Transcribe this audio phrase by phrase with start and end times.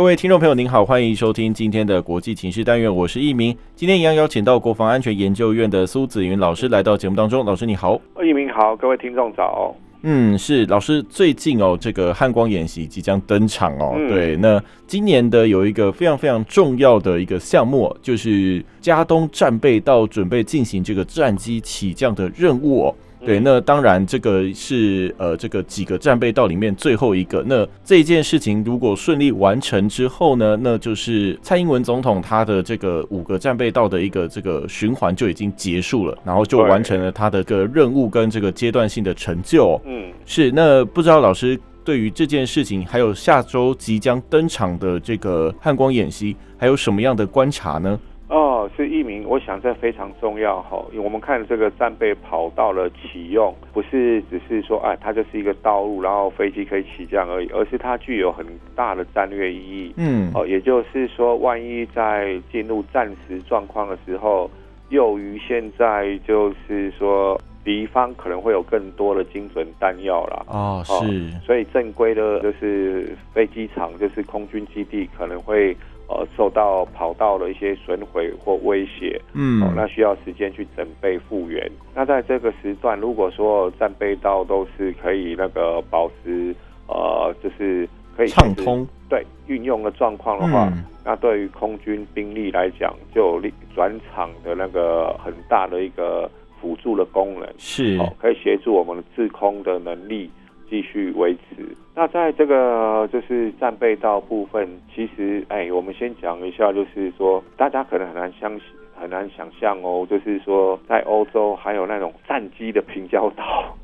[0.00, 3.54] 各位听众朋友，您好，欢迎收听今天的国际情势单元，我是一鸣。
[3.76, 7.44] 今天一样邀请到国防安全研究院的苏子云老师来到节目当中。
[7.44, 9.76] 老师你好，一鸣好，各位听众早。
[10.00, 13.92] 嗯，是老师，最近哦，这个汉光演习即将登场哦。
[13.98, 22.94] 嗯、对，那今年的有一个非常非常重要的一个项目，就是加东战备到准备进行这个战机起降的任务哦。
[23.24, 27.44] 对，那当然，这个是呃，这个几个战备道里面最后一个。
[27.46, 39.80] 那这件事情如果顺利完成之后呢，那就是蔡英文总统他的这个五个战备道的一个这个循环就已经结束了，然后就完成了他的个任务跟这个阶段性的成就。
[39.84, 40.50] 嗯，是。
[40.50, 47.98] 那不知道老师对于这件事情，还有下周即将登场的这个汉光演习，还有什么样的观察呢？
[48.30, 50.80] 哦，是一名，我想这非常重要哈。
[50.92, 59.92] 因为我们看这个战备跑道的启用，不是只是说，哎，它就是一个道路，然后飞机可以起降而已，而是它具有很大的战略意义。
[59.96, 64.48] 嗯，哦，也就是说，万一在进入战时状况的时候，
[64.90, 70.44] 由于现在就是说敌方可能会有更多的精准弹药啦。
[70.46, 75.76] 哦，是，哦，所以正规的就是飞机场，就是空军基地可能会。
[76.10, 81.70] 呃，受到跑道的一些损毁或威胁，嗯、呃，那需要时间去准备复原。
[81.94, 86.52] 那在这个时段，如果说战备道都是可以那个保持，
[86.88, 96.28] 呃，就是可以畅通，对运用的状况的话，嗯、那对于空军兵力来讲，就有转场的那个很大的一个
[96.60, 100.28] 辅助的功能，是，哦、呃，可以协助我们的制空的能力。
[100.70, 101.66] 继续维持。
[101.94, 108.79] 那在这个就是战备道部分，其实哎，我们先讲一下，就是说大家可能很难相信。
[109.00, 113.74] 很难想象哦，就是说在欧洲还有那种战机的平交道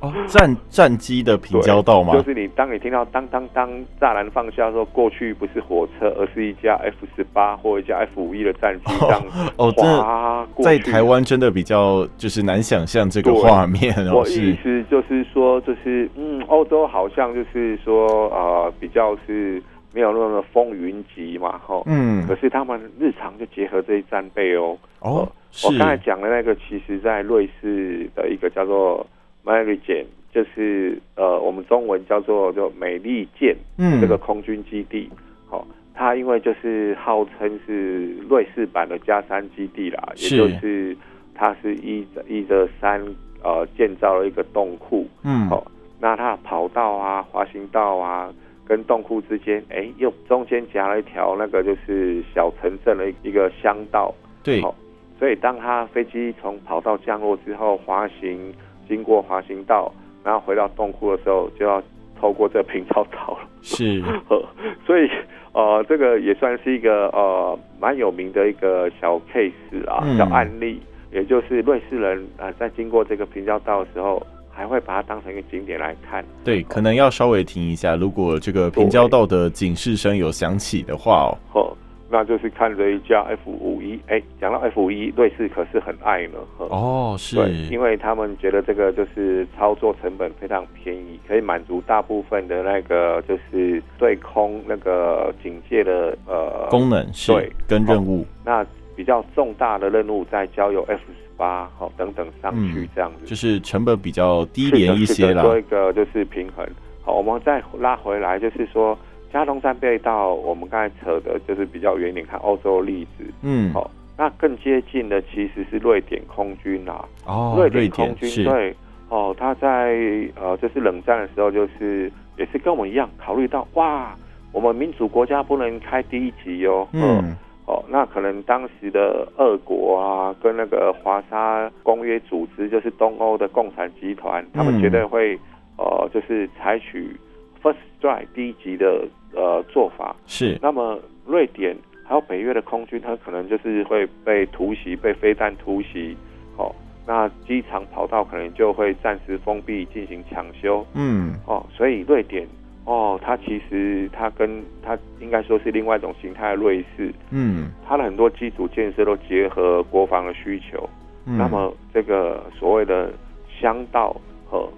[0.00, 2.14] 哦，战战机的平交道吗？
[2.14, 3.68] 就是你当你听到当当当
[4.00, 9.22] 栅栏放下的时候，过去不是火车，而是一架 F 十八或一架 F 五一的战机这样
[9.58, 14.18] 哦，哦，在台湾真的比较就是难想象这个画面哦。
[14.20, 19.62] 我意思就是说，就是嗯，欧洲好像就是说呃，比较是。
[19.92, 25.28] 没有那么风云集嘛，吼，嗯，可是他们日常就结合这些战备哦，哦，
[25.64, 29.04] 我刚才讲的那个，其实在瑞士的一个叫做
[29.44, 35.10] Marigen，就是呃，我们中文叫做就美利坚，嗯，这个空军基地，
[35.48, 40.96] 好，它因为就是号称是瑞士版的加山基地啦，也就是
[41.34, 43.04] 它是依着依着山
[43.42, 45.66] 呃建造了一个洞库，嗯，好，
[45.98, 48.32] 那它的跑道啊，滑行道啊。
[48.70, 54.14] 跟洞窟之间，哎，又中间夹了一条那个就是小城镇的一个乡道，
[54.44, 54.60] 对，
[55.18, 58.54] 所以当他飞机从跑道降落之后，滑行
[58.86, 59.92] 经过滑行道，
[60.22, 61.82] 然后回到洞窟的时候，就要
[62.20, 63.48] 透过这平交道了。
[63.60, 64.00] 是，
[64.86, 65.10] 所以
[65.52, 74.24] 呃，这个也算是一个呃蛮有名的一个小 case 啊，小案例，嗯、也就是瑞士人啊、呃，在经过这个平交道的时候。
[74.60, 77.96] 还会把它当成一个景点来看，对，可能要稍微停一下。
[77.96, 81.76] 如果这个平交道的警示声有响起的话哦，哦
[82.10, 83.98] 那就是看着一架 F 五一。
[84.08, 86.38] 哎，讲到 F 五一，瑞士可是很爱呢。
[86.58, 87.38] 哦，是，
[87.70, 98.26] 因为他们觉得这个就是操作成本非常便宜，可以满足大部分的那个就是对空那个警戒的呃功能，是对，跟任务。
[98.44, 98.62] 那
[98.94, 101.00] 比较重大的任务在交由 F。
[101.40, 105.42] 八好等等上去这样子，嗯，就是成本比较低廉一些啦。
[105.42, 106.66] 做一个就是平衡。
[107.02, 108.96] 好，我们再拉回来，就是说
[109.32, 113.24] 加东山被道，我们刚才扯的就是比较远点，看欧洲例子。
[113.40, 117.02] 嗯，好，那更接近的其实是瑞典空军啦。
[117.24, 118.76] 哦，瑞典空军对，
[119.08, 119.96] 哦，他在
[120.38, 124.14] 呃，就是冷战的时候，就是也是跟我们一样，考虑到哇，
[124.52, 126.86] 我们民主国家不能开第一级哦。
[126.92, 127.34] 嗯。
[127.70, 135.38] 哦，那可能当时的俄国啊，跟那个华沙公约组织，就是东欧的共产集团，他们绝对会，
[135.78, 137.16] 呃，就是采取
[137.62, 139.06] first strike 第一级的
[139.36, 140.16] 呃做法。
[140.26, 140.58] 是。
[140.60, 146.16] 那么瑞典还有北约的空军，它可能就是会被突袭，被飞弹突袭。
[146.56, 146.74] 哦，
[147.06, 150.84] 那机场跑道可能就会暂时封闭进行抢修。
[150.94, 151.34] 嗯。
[151.46, 152.48] 哦，所以瑞典。
[152.90, 160.90] 哦，它其实它跟它应该说是另外一种形态的瑞士，嗯，它的很多基础建设都结合国防的需求，
[161.24, 163.12] 嗯、那么这个所谓的
[163.60, 164.68] 乡道和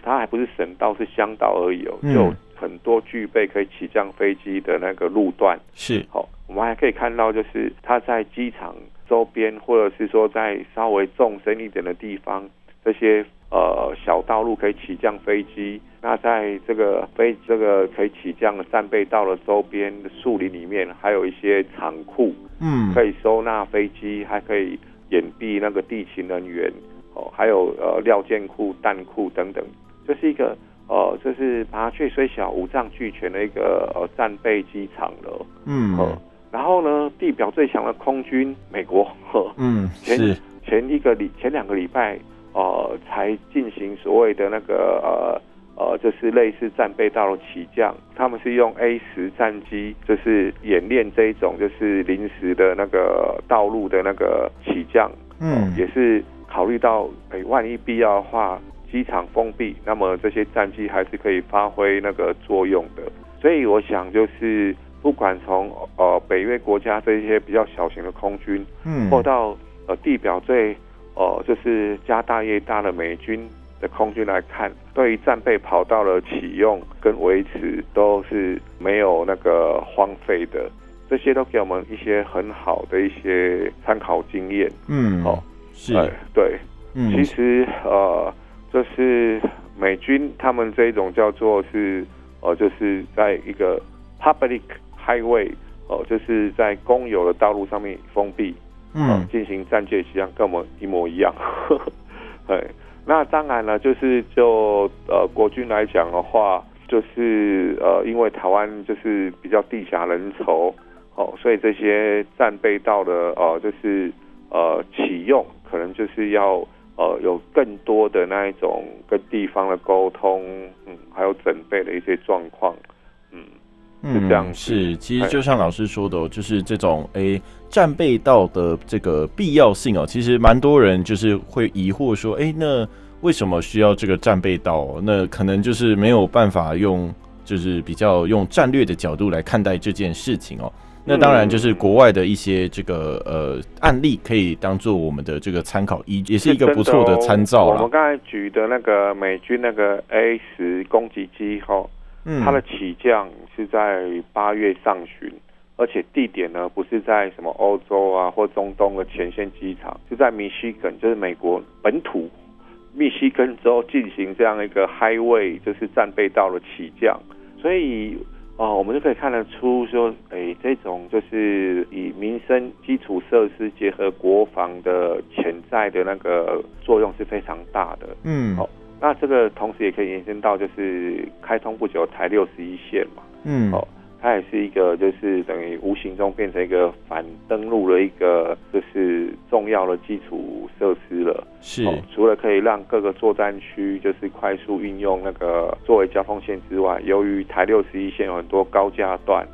[0.00, 5.58] 它还不是省道，是乡道而已哦，嗯、就很多具备可以起降飞机的那个路段。
[5.74, 8.76] 是，好，我们还可以看到，就是它在机场
[9.08, 12.48] 周边，或者是说在稍微纵深一点的地方，
[12.84, 15.80] 这些呃小道路可以起降飞机。
[16.02, 24.78] 那在这个飞这个可以起降的战备道的周边的树林里面，还有一些仓库，嗯，可以收纳飞机，还可以
[25.10, 26.70] 掩蔽那个地勤人员，
[27.14, 29.64] 哦，还有呃料件库、弹库等等，
[30.06, 30.56] 这是一个
[30.88, 36.18] 呃，这是麻雀虽小五脏俱全的一个呃战备机场了，嗯，呃，
[36.52, 40.16] 然后呢，地表最强的空军美国，呵，嗯，前
[40.64, 42.16] 前一个礼前两个礼拜，
[42.56, 45.40] 呃，才进行所谓的那个呃。
[45.78, 58.58] 呃，就是类似战备道的起降，他们是用 A 十战机，就是演练这一种就是临时的那个道路的那个起降，嗯、呃，也是考虑到，哎、欸，万一必要的话，
[58.90, 63.02] 机场封闭，那么这些战机还是可以发挥那个作用的。
[63.38, 69.54] 所以我想，就是不管从呃北约国家这些比较小型的空军，嗯，或到
[69.86, 70.74] 呃地表最
[71.16, 73.48] 呃就是家大业大的美军。
[73.78, 80.70] 的空军来看，对于战备跑道的启用跟维持都是没有那个荒废的，
[81.10, 84.66] 这些都给我们一些很好的一些参考经验。
[84.88, 85.38] 嗯，哦，
[85.74, 85.92] 是，
[86.32, 86.58] 对，
[86.94, 88.32] 嗯，其实呃，
[88.72, 89.38] 就是
[89.78, 92.02] 美军他们这一种叫做是，
[92.40, 93.78] 呃，就是在一个
[94.18, 94.62] public
[95.06, 95.50] highway，
[95.86, 98.54] 哦、呃，就是在公有的道路上面封闭，
[98.94, 101.34] 嗯，进、呃、行战舰起降，跟我们一模一样，
[102.46, 102.66] 对。
[103.08, 110.72] 那当然了，就是就呃国军来讲的话，就是呃因为台湾就是比较地狭人稠
[111.14, 114.12] 哦，所以这些战备道的呃就是
[114.50, 116.56] 呃启用，可能就是要
[116.96, 120.42] 呃有更多的那一种跟地方的沟通，
[120.86, 122.74] 嗯，还有准备的一些状况，
[123.30, 123.44] 嗯。
[124.02, 132.86] 嗯，是，其实就像老师说的，哦，就是这种诶战备道的这个必要性哦，其实蛮多人就是会疑惑说，哎，那
[133.20, 135.00] 为什么需要这个战备道？
[135.02, 137.12] 那可能就是没有办法用，
[137.44, 140.72] 就是比较用战略的角度来看待这件事情哦。
[141.04, 147.76] 那当然就是国外的一些这个呃案例可以当做我们的这个参考一，也是一个不错的参照了。
[147.76, 151.86] 我们刚才举的那个美军那个 A 十攻击机哈。
[152.44, 154.02] 它的起降是在
[154.32, 155.32] 八月上旬，
[155.76, 162.28] 而且地点呢不是在什么欧洲啊或中东的前线机场，是在密西根，就是美国本土
[162.94, 167.20] 密西根州进行这样一个 highway，就是战备道的起降。
[167.60, 168.16] 所以
[168.56, 178.08] 啊、呃，我们就可以看得出说，哎、欸，这种就是以民生基础设施结合国防的潜在的那个作用是非常大的。
[178.24, 178.68] 嗯，好。
[178.98, 183.86] 那这个同时也可以延伸到，就是开通不久台六十一线嘛，嗯，哦，
[184.26, 191.46] 它也是一个就是等于无形中变成一个反登陆的一个就是重要的基础设施了。
[191.60, 199.46] 是，哦，除了可以让各个作战区就是快速运用那个作为交通线之外，由于台六十一线有很多高架段。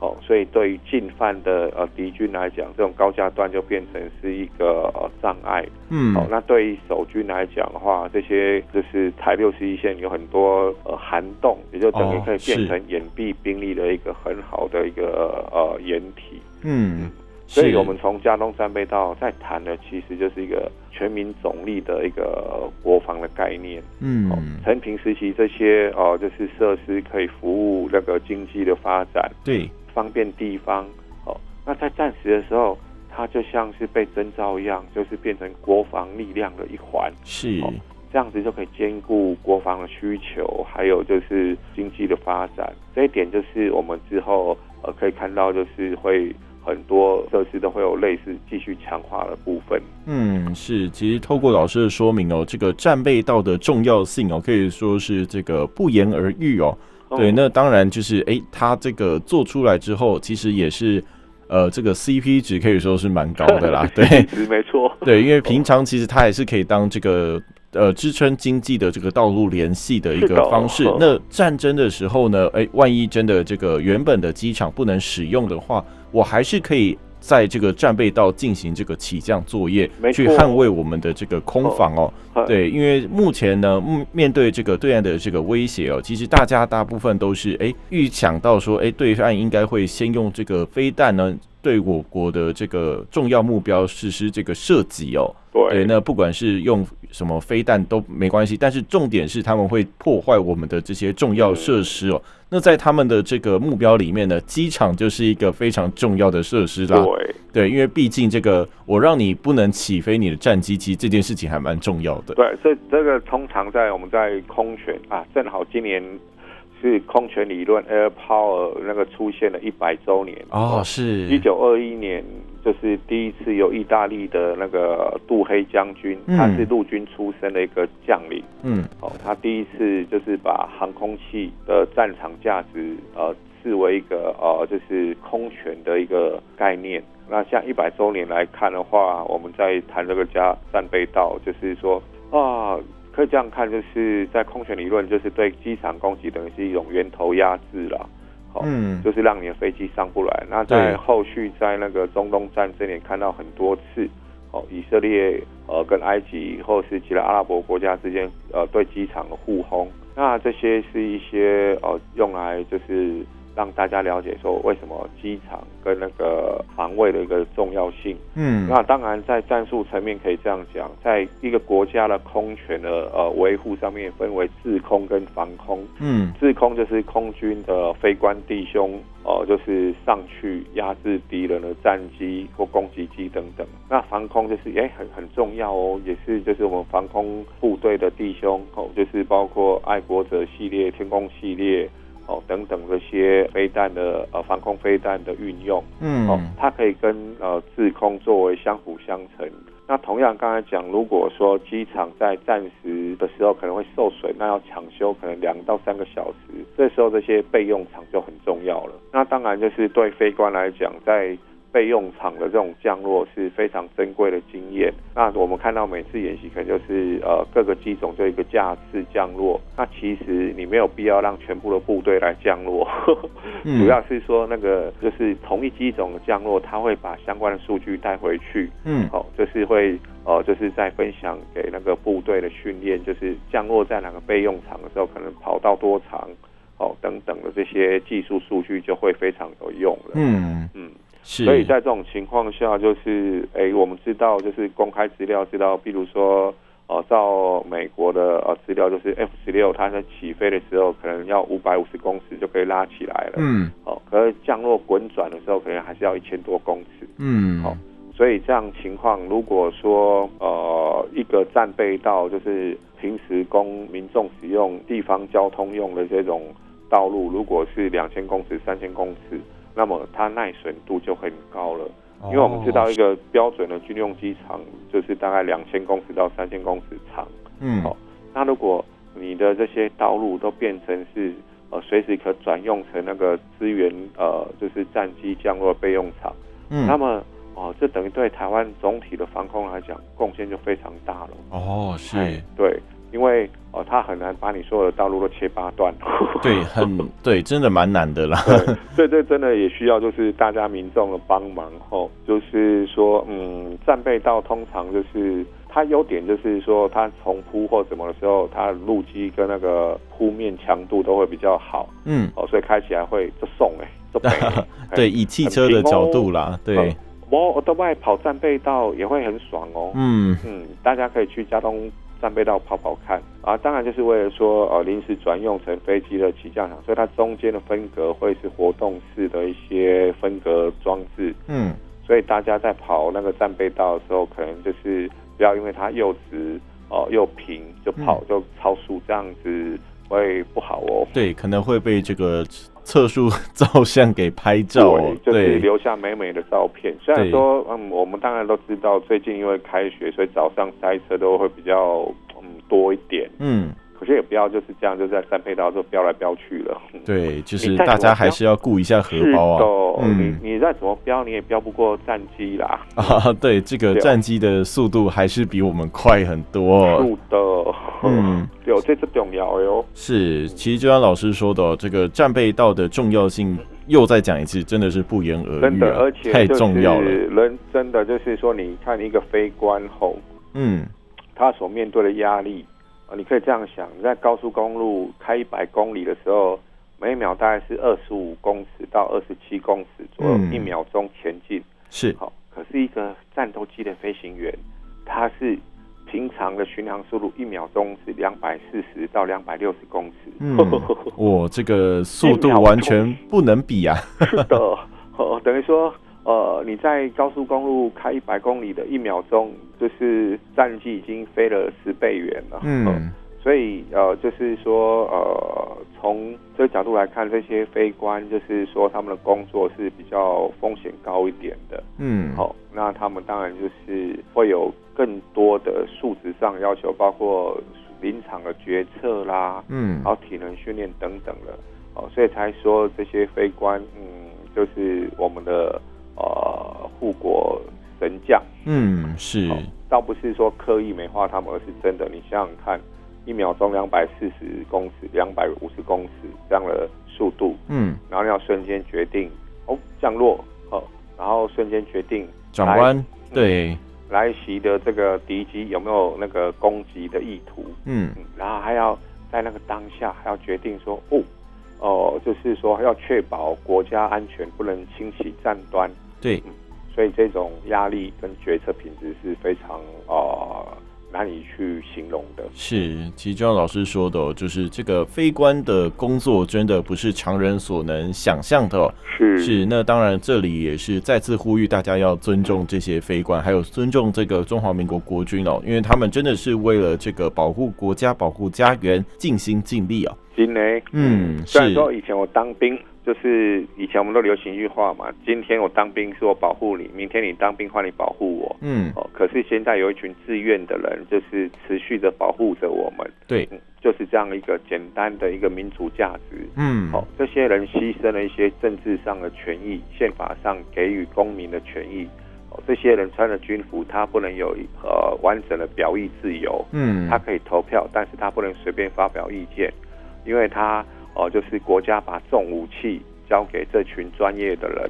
[0.00, 5.64] 哦，所以对于进犯的呃敌军来讲，这种高架段就变成是一个呃障碍。
[5.90, 16.40] 嗯，哦，那对于守军来讲的话，这些就是台六十一线有很多呃涵洞，也就等于可以变成掩蔽兵力的一个很好的一个呃掩体。
[16.62, 17.10] 嗯。
[17.46, 23.82] 所以我们从加东战备道在谈的，其实就是一个全民总力的一个国防的概念。
[23.98, 24.30] 嗯，
[24.64, 30.84] 陈平时期这些哦，就是设施可以服务那个经济的发展，对，方便地方。
[31.24, 32.78] 哦，那在战时的时候，
[33.08, 37.12] 它就像是被征召一样，就是变成国防力量的一环。
[37.24, 37.60] 是，
[38.12, 42.72] 这样子就可以兼顾国防的需求，还有就是经济的发展。
[42.94, 46.34] 这一点就是我们之后呃可以看到，就是会。
[46.62, 49.80] 很多设施都会有类似继续强化的部分。
[50.04, 56.76] 嗯，是，其实透过老师的说明哦，这个战备道的重要性哦，可以说是这个不言而喻哦。
[57.10, 61.04] 哦对，那当然就是哎，它这个做出来之后，其实也是
[61.48, 63.86] 呃，这个 CP 值可以说是蛮高的啦。
[63.94, 64.04] 对，
[64.48, 64.90] 没错。
[65.00, 70.84] 对，因为平常其实它也是可以当这个呃支撑经济的这个道路联系的一个方式。
[70.98, 75.84] 那战争的时候呢，哎，万一真的这个原本的机场不能使用的话。
[76.12, 76.98] 我还是可以
[77.30, 82.12] 在这个战备道进行这个起降作业，去捍卫我们的这个空防哦。
[82.44, 95.34] 对，因为目前呢，面对这个对岸的这个威胁哦，其实大家大部分都是哎预想到说，哎对岸应该会先用这个飞弹呢对我国的这个重要目标实施这个射击哦。
[95.52, 102.22] 对，那不管是用什么飞弹都没关系，但是重点是他们会破坏我们的这些重要设施哦。
[102.24, 107.04] 嗯、那在他们的这个目标里面呢，机场就是一个非常重要的设施啦。
[107.04, 112.34] 对，对，因为毕竟这个我让你不能起飞你的战机，其实这件事情还蛮重要的。
[112.34, 116.02] 对，所以这个通常在我们在空权啊，正好今年。
[116.80, 122.24] 是空权理论 Air Power 那个出现了一百周年哦，是一九二一年，
[122.64, 137.02] 就是第一次由意大利的那个杜黑将军，嗯、他是陆军出身的一个将领，嗯，哦，他第一次就是把航空器的战场价值呃视为一个呃就是空权的一个概念。
[137.28, 142.78] 那像一百周年来看的话，我们在谈这个加战备道，就是说啊。
[143.12, 148.08] 可以这样看，就是在空权理论，就是对机场攻击等于是一种源头压制了，
[148.52, 150.46] 好，嗯，就是让你的飞机上不来。
[150.48, 154.08] 那在后续在那个中东战争也看到很多次，
[154.52, 163.24] 哦，以色列呃跟埃及或是其他阿拉伯国家之间呃对机场的互轰，那这些是一些呃用来就是。
[163.60, 168.16] 让大家了解说为什么机场跟那个防卫的一个重要性。
[168.34, 175.84] 嗯，那当然在战术层面可以这样讲，在一个国家的空权的呃维护上面分为制空跟防空。
[176.00, 183.66] 嗯，制空就是空军的飞官弟兄，呃，就是上去压制敌人的战机或攻击机等等。
[183.90, 191.86] 那防空就是哎、欸、很很重要哦，也是就是我们防空部队的弟兄哦，就是包括爱国者系列、天弓系列。
[192.30, 199.50] 哦，等等这些飞弹的呃防空飞弹的运用，嗯，哦，它可以跟呃制空作为相辅相成。
[199.88, 208.92] 那同样刚才讲，如果说机场在暂时的时候可能会受损，那要抢修可能两到三个小时，这时候这些备用场就很重要了。
[209.12, 211.36] 那当然就是对飞官来讲，在
[211.72, 214.92] 备用场的这种降落是非常珍贵的经验。
[215.14, 219.60] 那我们看到每次演习，可能就是呃各个机种就一个架次降落。
[219.76, 222.86] 那其实你没有必要让全部的部队来降落，
[223.62, 228.68] 主要是说那个就是同一机种的降落，他会把相关的数据带回去。
[228.84, 236.28] 嗯，好，就是会呃就是在分享给那个部队的训练，就是降落在哪个备用场的时候，可能跑到多长，
[236.78, 240.12] 哦等等的这些技术数据就会非常有用了。
[240.14, 240.90] 嗯嗯。
[241.22, 241.44] 是。
[241.44, 246.54] 所以在这种情况下，就是哎、欸，我们知道，就是公开资料知道，比如说，
[246.86, 257.76] 呃，照美国的呃资料，就是 F 十六，它在起飞的时候可能要五百五十公尺就可以拉起来了，嗯，哦、呃，可是降落滚转的时候，可能还是要一千多公尺，嗯，好、呃，
[258.12, 266.42] 所以这样情况，如果说呃一个战备道，就是平时供民众使用、地方交通用的这种
[266.88, 269.40] 道路，如果是两千公尺、三千公尺。
[269.74, 271.88] 那么它耐损度就很高了，
[272.24, 274.60] 因为我们知道一个标准的军用机场
[274.92, 277.26] 就是大概两千公尺到三千公尺长。
[277.60, 277.96] 嗯，好，
[278.34, 278.84] 那如果
[279.14, 281.32] 你的这些道路都变成是
[281.70, 286.34] 呃随时可转用成那个资源呃就是战机降落备用场，
[286.70, 287.22] 嗯，那么
[287.54, 291.30] 哦、呃、这等于对台湾总体的防空来讲贡献就非常大了。
[291.50, 292.16] 哦，是，
[292.56, 292.78] 对。
[293.12, 295.94] 因为哦，他很难把你所有的道路都切八段。
[296.42, 298.42] 对，很对，真的蛮难的啦。
[298.96, 302.08] 对，这真的也需要就是大家民众的帮忙哦。
[302.26, 311.88] 就是说，嗯，战备道通常就是它优点就是说，它重铺或什么的时候，它路基跟那个铺面强度都会比较好。
[312.04, 314.20] 嗯，哦，所以开起来会就送哎， 就
[314.96, 316.94] 对，以汽车的角度啦，对。
[317.30, 319.92] 我的外跑战备道也会很爽哦。
[319.94, 321.88] 嗯嗯，大家可以去嘉东。
[322.20, 331.34] 战备道跑跑看啊，当然就是为了说呃临时转用成飞机的起降场，所以它中间的分隔会是活动式的一些分隔装置。
[331.48, 331.74] 嗯，
[332.06, 341.06] 所以大家在跑那个战备道的时候，可能就是不要因为它又直哦、呃、又平就跑就超速，这样子会不好哦。
[341.14, 342.44] 对，可能会被这个。
[342.90, 346.92] 测速照相给拍照，对，就是留下美美的照片。
[347.00, 352.00] 虽然说，嗯，我们当然都知道，最近因为开学，所以早上塞车都会比较
[352.42, 353.70] 嗯多一点，嗯。
[354.00, 356.80] 可是也不要就是这样，就在战备道就飙来飙去了。
[357.04, 360.00] 对，就是大家还是要顾一下荷包啊。
[360.02, 362.80] 嗯，你你再怎么飙，你也飙不过战机啦。
[362.94, 367.02] 啊，对，这个战机的速度还是比我们快很多。
[367.02, 367.36] 是的，
[368.04, 369.84] 嗯，有这次重要哟。
[369.92, 375.60] 是，其实就像老师说的，这个战备道的重要性又再讲一次，真的是不言而喻。
[375.60, 377.02] 真的，而且太重要了。
[377.02, 380.16] 人真的就是说，你看一个飞官后，
[380.54, 380.86] 嗯，
[381.34, 382.64] 他所面对的压力。
[383.16, 386.58] 你可以这样想，你在高速公路开一百公里的时候，
[387.00, 391.62] 每秒大概是二十五公尺到二十七公尺左右，一秒钟前进。
[391.90, 394.52] 是，好，可是一个战斗机的飞行员，
[395.04, 395.58] 他是
[396.06, 400.30] 平常的巡航速度一秒钟是两百四十到两百六十公尺。
[400.38, 400.56] 嗯，
[401.16, 403.96] 哇，这个速度完全不能比啊！
[404.20, 404.56] 是的，
[405.16, 405.92] 哦，等于说，
[406.24, 412.60] 呃，你在高速公路开一百公里的一秒钟，就是战机已经飞了十倍远了。
[412.62, 413.10] 嗯。
[413.42, 421.82] 所以呃，就是说呃，从这个角度来看，这些飞官就是说他们的工作是比较风险高一点的。
[421.96, 427.58] 嗯，好、哦，那他们当然就是会有更多的素质上要求，包括
[428.02, 431.58] 临场的决策啦，嗯，然后体能训练等等的。
[431.94, 435.80] 哦，所以才说这些飞官，嗯，就是我们的
[436.20, 437.60] 呃护国
[437.98, 438.42] 神将。
[438.64, 439.56] 嗯，是、哦，
[439.88, 442.80] 倒不是说刻意美化他们，而是真的，你想想看。
[443.26, 446.10] 一秒钟两百四十公尺，两百五十公尺
[446.48, 449.30] 这样的速度，嗯，然后要瞬间决定
[449.66, 450.82] 哦降落，哦，
[451.18, 453.76] 然后瞬间决定转弯，对，
[454.08, 458.98] 来袭的这个敌机有没有那个攻击的意图，嗯，然后还要
[459.30, 461.22] 在那个当下还要决定说哦
[461.78, 465.88] 哦，就是说要确保国家安全，不能轻启战端，
[466.20, 466.42] 对，
[466.94, 470.66] 所以这种压力跟决策品质是非常啊。
[470.66, 470.66] 呃
[471.12, 472.44] 难以去形容的。
[472.54, 478.94] 是，其实就像老师说的，就是这个非官的工作真的不是常人所能想象的。
[479.18, 490.16] 是是，那当然这里也是再次呼吁大家要尊重这些非官，还有尊重这个中华民国国军哦，因为他们真的是为了这个保护国家、保护家园尽心尽力啊。
[490.36, 490.60] 真的，
[490.92, 492.78] 嗯，虽然说以前我当兵。
[493.02, 498.54] 就是以前我们都流行一句话嘛，今天我当兵是我保护你，明天你当兵换你保护我。
[498.60, 503.10] 嗯，哦，可是现在有一群自愿的人，就是持续的保护着我们。
[503.26, 503.48] 对，
[503.80, 506.46] 就是这样一个简单的一个民主价值。
[506.56, 512.06] 嗯，哦，这些人牺牲了一些政治上的权益，宪法上给予公民的权益。
[512.50, 516.62] 哦，这些人穿着军服，他不能有呃完整的表意自由。
[516.72, 519.72] 嗯，他可以投票，但是他不能随便发表意见，
[520.24, 520.84] 因为他。
[521.12, 524.88] 哦，就是国家把重武器交给这群专业的人，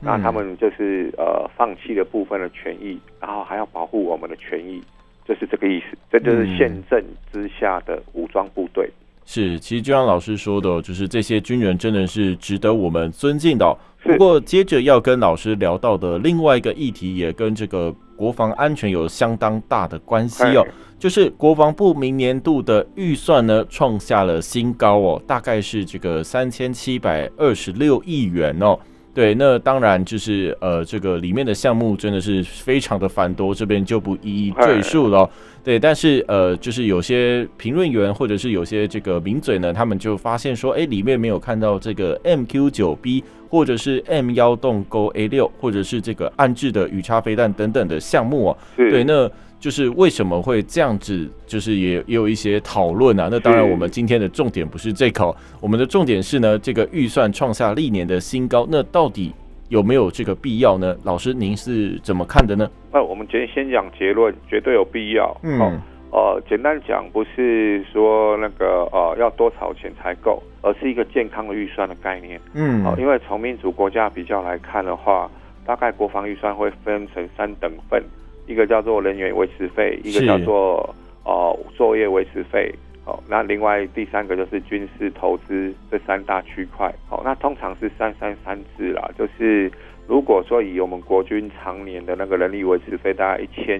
[0.00, 4.82] 那他们就是呃放弃了部分的权益，然后还要保护我们的权益，
[5.26, 5.96] 就是这个意思。
[6.10, 6.98] 这就是宪政
[7.30, 8.90] 之下的武装部队。
[9.30, 13.76] 是，其实就像老师说的，就是这些军人真的是值得我们尊敬的。
[14.02, 20.66] 不过接着要跟老师聊到的另外一个议题，也跟这个国防安全有相当大的关系哦，
[20.98, 28.78] 就是国防部明年度的预算呢创下了新高哦，大概是这个三千七百二十六亿元哦。
[29.18, 35.28] 对，那当然就是呃，这个里面的项目真的是非常的繁多，这边就不一一赘述了。
[35.64, 48.56] 对，但是呃，就是有些评论员或者是有些这个名嘴呢，他们就发现说，哎，里面没有看到这个 MQ 九 B，或者是 M 幺洞勾 A 六，或者是这个暗置的鱼叉飞弹等等的项目啊。
[48.76, 49.28] 对，那。
[49.60, 53.28] 就是为什么会这样子，就是也也有一些讨论啊。
[53.30, 58.66] 那当然，我们今天的重点不是这口，我们的重点是呢，这个预算创下历年的新高。
[58.70, 59.34] 那到底
[59.68, 60.96] 有没有这个必要呢？
[61.02, 62.70] 老师，您是怎么看的呢？
[62.92, 65.36] 那我们今天先讲结论，绝对有必要。
[65.42, 65.78] 嗯，
[66.10, 72.40] 呃，简单讲，不是说那个呃要多少钱才够，而是一个健康的预算的概念。
[72.54, 75.28] 嗯，好，因为从民主国家比较来看的话，
[75.66, 78.02] 大概国防预算会分成三等份。
[78.48, 89.70] 一个叫做人员维持费，一个叫做呃作业维持费，好，那另外第三个就是军事投资这三大区块，好，那通常是三三三制啦，就是
[90.06, 93.78] 如果说以我们国军常年的那个人力维持费大概一千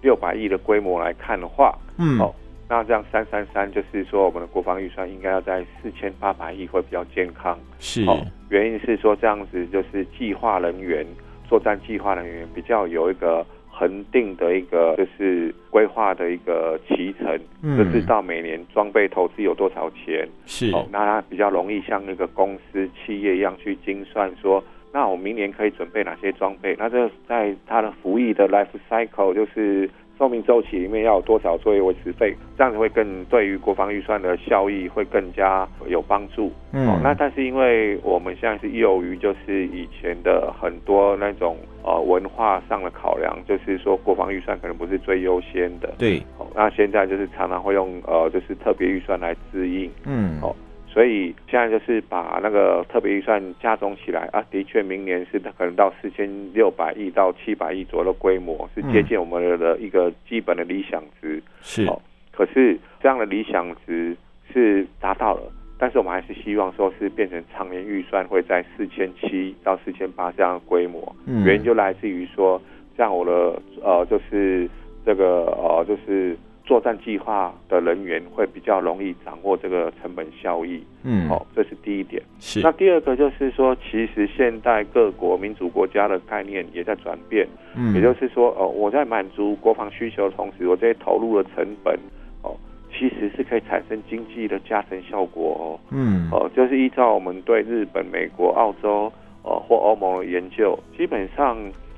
[0.00, 2.34] 六百亿的规模来看的话，嗯，好，
[2.70, 8.02] 那这样三三三就是说我们的国防预算应该要在四千八百亿会比较健康，是，
[8.48, 11.06] 原因是说这样子就是计划人员
[11.46, 13.44] 作战计划人员比较有一个。
[13.78, 17.38] 恒定的一个就是规划的一个期程，
[17.76, 26.74] 就知道每年装备投资有多少钱，是哦，那它比较容易像那个公司企业一样去精算说，那我明年可以准备哪些装备？
[26.78, 29.88] 那这在它的服役的 life cycle 就是。
[30.18, 36.50] 寿命周期里面要有多少作业维持费，这样子会更对于国防预算的效益会更加有帮助。
[36.72, 45.94] 嗯、哦，那但是因为我们现在是由于就是以前的很多那种呃文化上的考量，就是说国防预算可能不是最优先的。
[45.98, 49.90] 对，哦，那现在就是常常会用呃就是特别预算来支应。
[50.04, 50.54] 嗯，哦。
[50.96, 61.42] 所以现在就是把那个特别预算加总起来啊，的确明年是可能到四千六百亿到七百亿左右的规模，是接近我们的一个基本的理想值。
[61.60, 61.86] 是，
[62.32, 64.16] 可是这样的理想值
[64.50, 65.42] 是达到了，
[65.78, 71.14] 但是我们还是希望说是变成常年预算会在四千七到四千八这样的规模。
[71.26, 72.58] 嗯，原因就来自于说，
[72.96, 74.66] 像我的呃，就是
[75.04, 76.34] 这个呃，就是。
[76.66, 82.20] 作战计划的人员会比较容易掌握这个成本效益，嗯，好，这是第一点。
[82.40, 82.60] 是。
[82.60, 91.96] 那第二个就是说，其实现代各国民主国家的概念也在转变，嗯，也就是说，哦，我在满足国防需求的同时，我这些投入的成本，
[92.42, 92.56] 哦，
[92.90, 99.12] 其实是可以产生经济的加成效果哦，嗯，哦，就是依照我们对日本、美国、澳洲，
[99.44, 101.56] 呃，或欧盟的研究，基本上。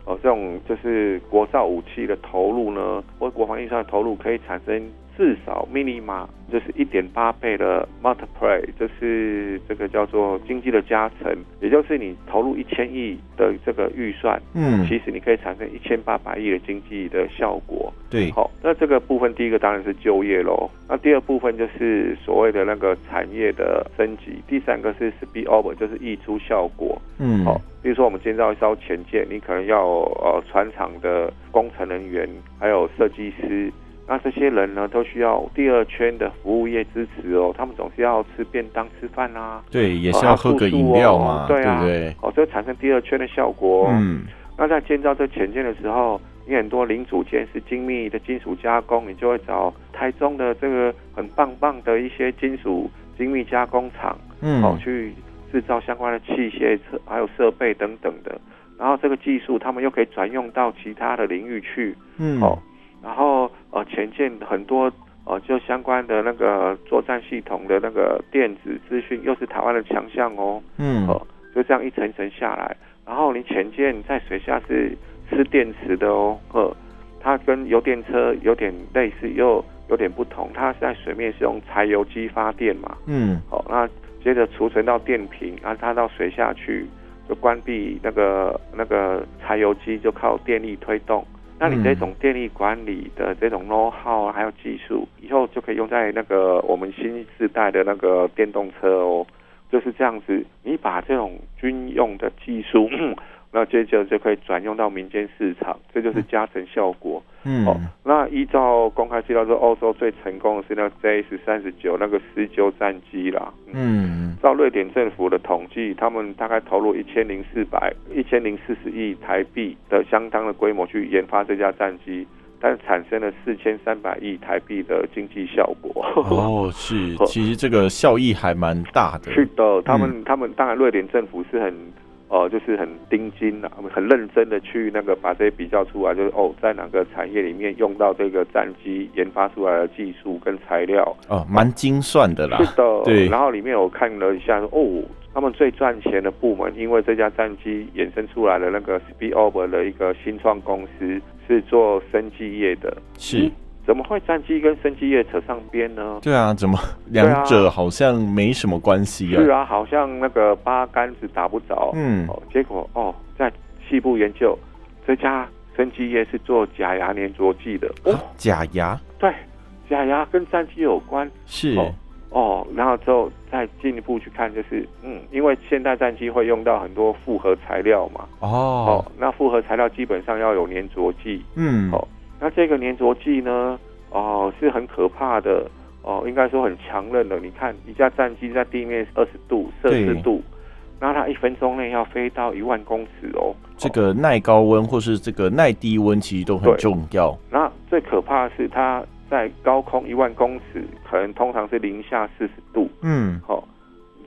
[0.08, 17.92] 哦，这种就是国造武器的投入呢，或国防预算的投入，可以产生至少 minima 就是一点八倍的 multiply，就是这个叫做经济的加成，也就是你投入一千亿的这个预算，嗯，其实你可以产生一千八百亿的经济的效果。
[18.08, 26.96] 对，好，那这个部分第一个当然是就业喽，那第二部分就是所谓的那个产业的升级，第三个是 spill over，就是溢出效果。
[27.18, 27.60] 嗯，好。
[27.80, 29.86] 比如说，我们建造一艘潜舰，你可能要
[30.20, 32.28] 呃船厂的工程人员，
[32.58, 33.72] 还有设计师，
[34.08, 37.54] 那这些人呢，都需要第二圈的服务业支持哦。
[37.56, 42.16] 他们总是要吃便当、吃饭啊，对，也是要喝个饮料嘛，对啊，对对？
[42.22, 43.88] 哦，这产生第二圈的效果。
[43.92, 44.22] 嗯，
[44.56, 55.12] 那在建造这潜舰的时候，你很多零组件是精密的金属加工，你就会找台中的这个很棒棒的一些金属精密加工厂，嗯，好去。
[55.50, 58.38] 制造相关的器械、还有设备等等的，
[58.78, 62.58] 然后这个技术他们又可以转用到其他的领域去，嗯，哦，
[63.02, 64.90] 然后呃，前舰很多
[65.24, 72.76] 呃，就相关的那个作战系统的那个电子资讯，又是台湾的强项哦，嗯，哦，就这样一层一层下来，
[73.06, 74.96] 然后你潜舰在水下是
[75.28, 76.76] 吃电池的哦，呃，
[77.20, 83.88] 它跟油电车有点类似，又有点不同，它在水面是用柴油机发电嘛，嗯，好，那。
[84.20, 86.84] 接着储存到电瓶，然后它到水下去
[87.28, 91.24] 就关闭那个那个柴油机，就靠电力推动。
[91.58, 99.26] 那你这种电力管理的这种 know how 还有技术，以后就可以用在那个我们新时代的那个电动车哦，
[99.70, 100.44] 就是这样子。
[100.62, 102.88] 你把这种军用的技术。
[103.50, 107.22] 那接着就可以转用到民间市场，这就是加成效果。
[107.37, 113.52] 嗯，哦，那依照公开资料说，欧洲最成功的是那 JS 三十九那个施救战机啦。
[113.72, 122.26] 嗯，照瑞典政府的统计，他们大概投入一千零四百一千零四十亿台币的相当的规模去研发这架战机，
[122.60, 126.04] 但是产生了四千三百亿台币的经济效果。
[126.16, 129.32] 哦，是， 其实这个效益还蛮大的。
[129.32, 131.74] 是的，他们、嗯、他们当然瑞典政府是很。
[132.28, 142.58] 哦、呃，就是很盯紧啊，很认真的去那个把这些比较出来，就是哦，在哪个产业里面用到这个战机研发出来的技术跟材料，哦，蛮精算的啦。
[142.58, 143.28] 是的，对。
[143.28, 153.50] 然后里面我看了一下，哦，他们最赚钱的部门，因为这架战机衍生出来的那个 Speedover 的一个新创公司是做生技业的，是。
[153.88, 156.18] 嗯怎么会战机跟生机业扯上边呢？
[156.20, 159.40] 对啊，怎么两者好像没什么关系啊？
[159.40, 161.92] 是啊，好像那个八竿子打不着。
[161.94, 163.50] 嗯，哦，结果哦，在
[163.88, 164.54] 细部研究，
[165.06, 167.88] 这家生机业是做假牙粘着剂的。
[168.04, 169.00] 哦，假牙？
[169.18, 169.32] 对，
[169.88, 171.26] 假牙跟战机有关。
[171.46, 171.94] 是哦，
[172.28, 178.28] 哦，然后之后再进一步去看，就是嗯，因为现代战机会用到很多复合材料嘛。
[178.40, 178.48] 哦，
[179.02, 181.42] 哦，那复合材料基本上要有粘着剂。
[181.54, 182.06] 嗯，哦。
[182.40, 183.78] 那这个粘着剂呢？
[184.10, 185.70] 哦，是很可怕的
[186.02, 187.38] 哦，应该说很强韧的。
[187.40, 190.42] 你看，一架战机在地面二十度摄氏度，
[191.00, 193.54] 那它一分钟内要飞到一万公尺哦。
[193.76, 197.36] 这个耐高温或是这个耐低温，其实都很重要。
[197.50, 202.88] 那最可怕的是，它在高空一万公尺，可能通常是零下四十度。
[203.02, 203.66] 嗯，好。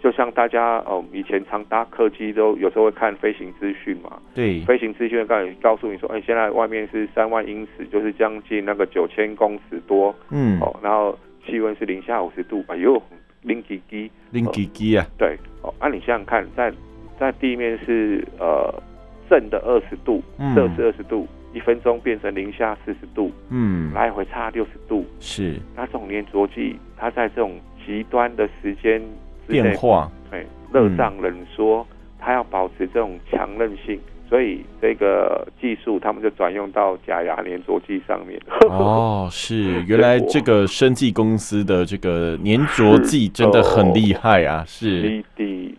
[0.02, 4.20] 就像大家哦，以前常搭客机都有时候会看飞行资讯嘛。
[4.34, 10.14] 对，飞行资讯告告诉你说，哎，现在外面是三万英尺，就是将近那个九千公尺多。
[10.32, 13.00] 嗯，哦，然后气温是零下五十度，哎呦，
[13.44, 15.06] 零几几，零几几啊？
[15.20, 16.74] 对，哦，那、啊、你想想看，在
[17.20, 18.74] 在地面是呃
[19.30, 20.24] 正的二十度，
[20.56, 25.06] 摄氏二十度，一分钟变成零下四十度，嗯，来回差六十度。
[25.20, 29.00] 是，那这种粘着剂，它在这种极端的时间。
[29.52, 31.86] 变化，对，热胀冷缩，
[32.20, 38.40] 它要保持这种强韧性，所以这个技术他们就转用到假牙粘着剂上面。
[38.70, 44.64] 哦，是， 原来这个生技公司的这个粘着剂真的很厉害啊！
[44.66, 45.24] 是，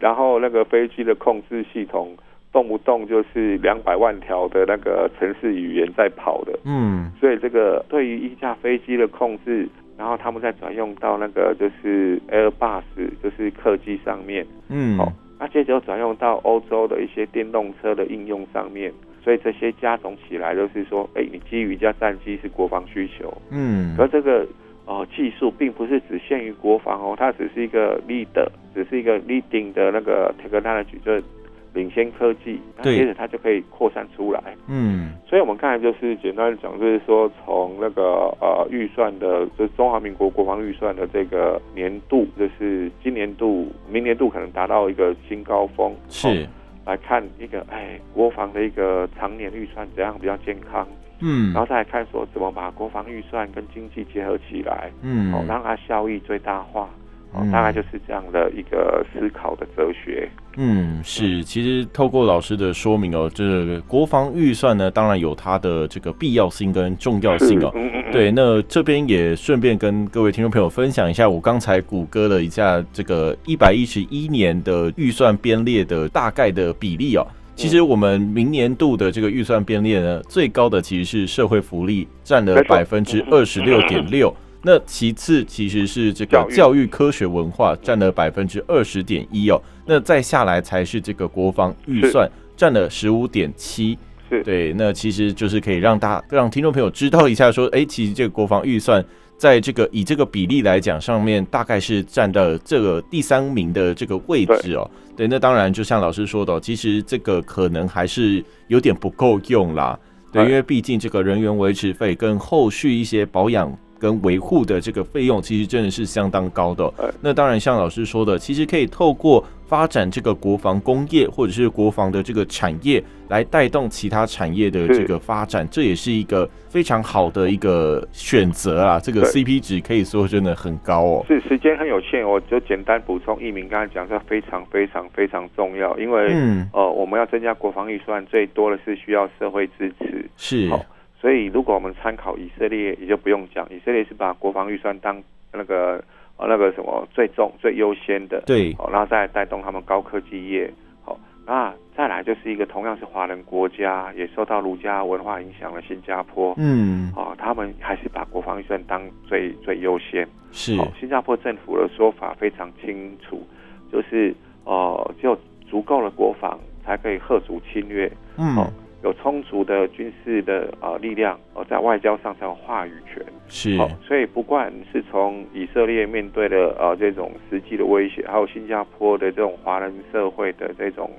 [0.01, 2.15] 然后那个飞机的控制系统，
[2.53, 6.53] 动不动就是两百万条的那个程式语言在跑的。
[6.65, 9.69] 嗯，所以这个对于一架飞机的控制。
[10.03, 12.83] 然后他们再转用到那个就是 Airbus，
[13.23, 24.45] 就是客机上面，嗯，好，那接着又转用到欧洲的一些电动车的应用上面，所以这些加总起来就是说，哎，你基于一架战机是国防需求，嗯，而这个
[24.87, 31.23] 呃技术并不是只限于国防哦，它只是一个 leader，只是一个 leading 的那个 technology，就是。
[31.75, 34.43] 领先科技，那接着它就可以扩散出来。
[34.69, 45.95] 嗯，所以我们刚才就是简单讲，就是说从那个呃预算的，就是中华民国国防预算的这个年度，就是今年度、明年度可能达到一个新高峰。
[46.09, 46.47] 是，哦、
[46.85, 50.87] 来看一个哎国防的一个常年预算怎样比较健康。
[51.25, 54.91] 嗯，然后再来看说怎么把国防预算跟经济结合起来。
[55.03, 56.91] 嗯，哦，让它效益最大化。
[57.33, 60.29] 哦，大概就是这样的一个思考的哲学。
[60.57, 67.73] 嗯，是，其实透过老师的说明哦，这个国防预算呢，当然有它的这个必要性跟重要性哦。
[67.75, 77.27] 嗯嗯嗯对，那这边也顺便跟各位听众朋友分享一下，我刚才谷歌了一下这个一百一十一年的预算编列的大概的比例哦。
[77.55, 84.35] 其实我们明年度的这个预算编列呢，最高的其实是社会福利，占了百分之二十六点六。
[84.65, 86.87] 那其次其实是这个教育。
[86.87, 93.99] 科学文化占了百分之二十点一哦，那再下来才是这个国防预算占了十五点七，
[94.45, 99.03] 对，那其实就是可以让大让听众朋友知道一下说，哎，其实这个国防预算
[99.39, 109.99] 在这个以这个比例来讲上面，大概是占到这个第三名的这个位置哦，对，那当然就像老师说的，其实这个可能还是有点不够用啦，
[110.31, 113.73] 对，因为毕竟这个人员维持费跟后续一些保养。
[114.03, 116.93] 跟维护的这个费用其实真的是相当高的。
[117.21, 128.99] 那当然，像老师说的，其实可以透过发展这个国防工业或者是国防的这个产业，来带动其他产业的这个发展，这也是一个非常好的一个选择啊。
[128.99, 131.25] 这个 CP 值可以说真的很高哦。
[131.29, 140.29] 是，时间很有限，我就简单补充一鸣刚才讲的非常非常非常重要，因为嗯呃我们要增加国防预算，最多的是需要社会支持。
[140.37, 140.69] 是。
[141.23, 146.03] 所以，如果我们参考以色列，也就不用讲，以色列是把国防预算当那个
[146.37, 150.69] 呃那个什么最重、最优先的，对，然后再带动他们高科技业。
[151.05, 160.27] 好，那再来就是一个同样是华人国家，也受到儒家文化影响的新加坡，嗯，哦，他们还是把国防预算当最最优先。
[160.51, 163.47] 是，新加坡政府的说法非常清楚，
[163.93, 165.39] 就是呃，只有
[165.71, 168.11] 足够的国防才可以吓阻侵略。
[168.37, 168.57] 嗯。
[168.57, 168.67] 哦
[169.03, 173.23] 有充足的军事的呃力量，呃，在外交上才有话语权。
[173.49, 181.11] 是，哦，所以不管是从以色列面对的呃这种实际的威胁，还有新加坡的这种华人社会的这种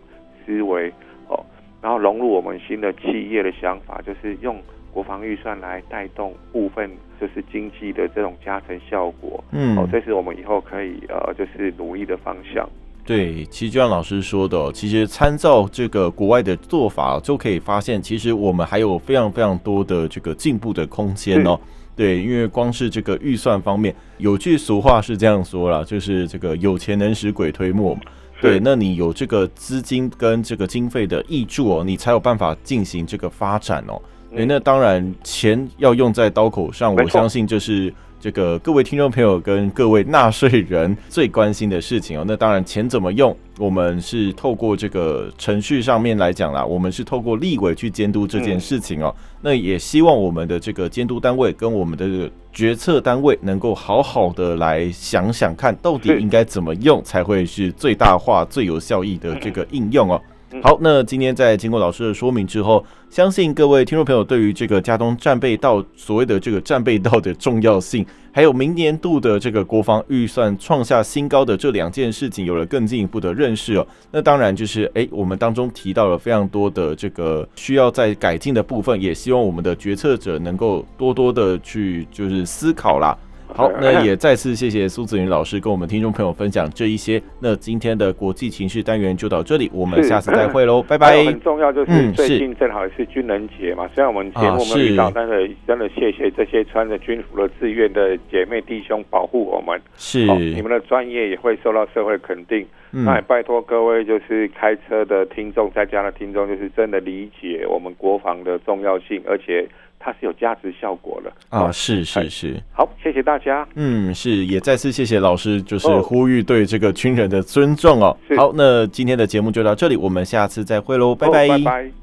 [0.46, 0.89] 思维，
[1.28, 1.46] 哦，
[1.82, 4.58] 然后融入我们新的企业的想法，就是用
[4.91, 9.43] 国防预算来带动部分就是经济的这种加成效果。
[9.52, 12.67] 嗯，哦，这是我们以后可以呃就是努力的方向。
[13.06, 21.60] 对，其实就像老师说的，其实参照这个国外的做法，就可以发现，其实我们还有非常非常多的这个进步的空间哦。
[21.98, 28.02] 对，因为光是这个预算方面，有句俗话是这样说啦，就是这个有钱能使鬼推磨嘛。
[28.42, 34.02] 对，那你有这个资金跟这个经费的益助哦，你才有办法进行这个发展哦。
[34.34, 37.94] 对，那当然钱要用在刀口上，我相信就是。
[38.24, 49.14] 这个各位听众朋友跟各位纳税人最关心的事情哦，那当然钱怎么用，我们是透过这个程序上面来讲啦，我们是透过立委去监督这件事情哦。
[49.42, 60.22] 那也希望我们的这个监督单位跟我们的决策单位能够好好的来想想看，到底应该怎么用才会是最大化、最有效益的这个应用哦。
[60.62, 73.88] 好，那今天在经过老师的说明之后，相信各位听众朋友对于这个加东战备道所谓的这个战备道的重要性，还有明年度的这个国防预算创下新高的这两件事情，有了更进一步的认识哦。
[74.12, 83.18] 那当然就是，哎，我们当中提到了非常多的这个需要再改进的部分，也希望我们的决策者能够多多的去就是思考啦。
[83.54, 87.22] 好，那也再次谢谢苏子云老师跟我们听众朋友分享这一些。
[87.39, 91.24] 那今天的国际情势单元就到这里，我们下次再会喽， 拜拜。
[91.24, 99.80] 很重要就是最近正好是军人节嘛，虽然我们节目没有遇到，但是真的谢谢这些穿着军服的志愿的姐妹弟兄保护我们。
[99.96, 102.66] 是，你们的专业也会受到社会肯定。
[102.96, 109.68] 那也拜托各位就是开车的听众，在家的听众，就是真的理解我们国防的重要性，而且。
[110.04, 111.72] 它是有价值效果的啊！
[111.72, 113.66] 是是是，好，谢谢大家。
[113.76, 118.18] 嗯，是，也再次谢谢老师，就是呼吁对这个军人的尊重哦。
[118.36, 121.48] 好，那今天的节目就到这里，我们下次再会喽，拜拜。
[121.48, 121.92] 拜拜。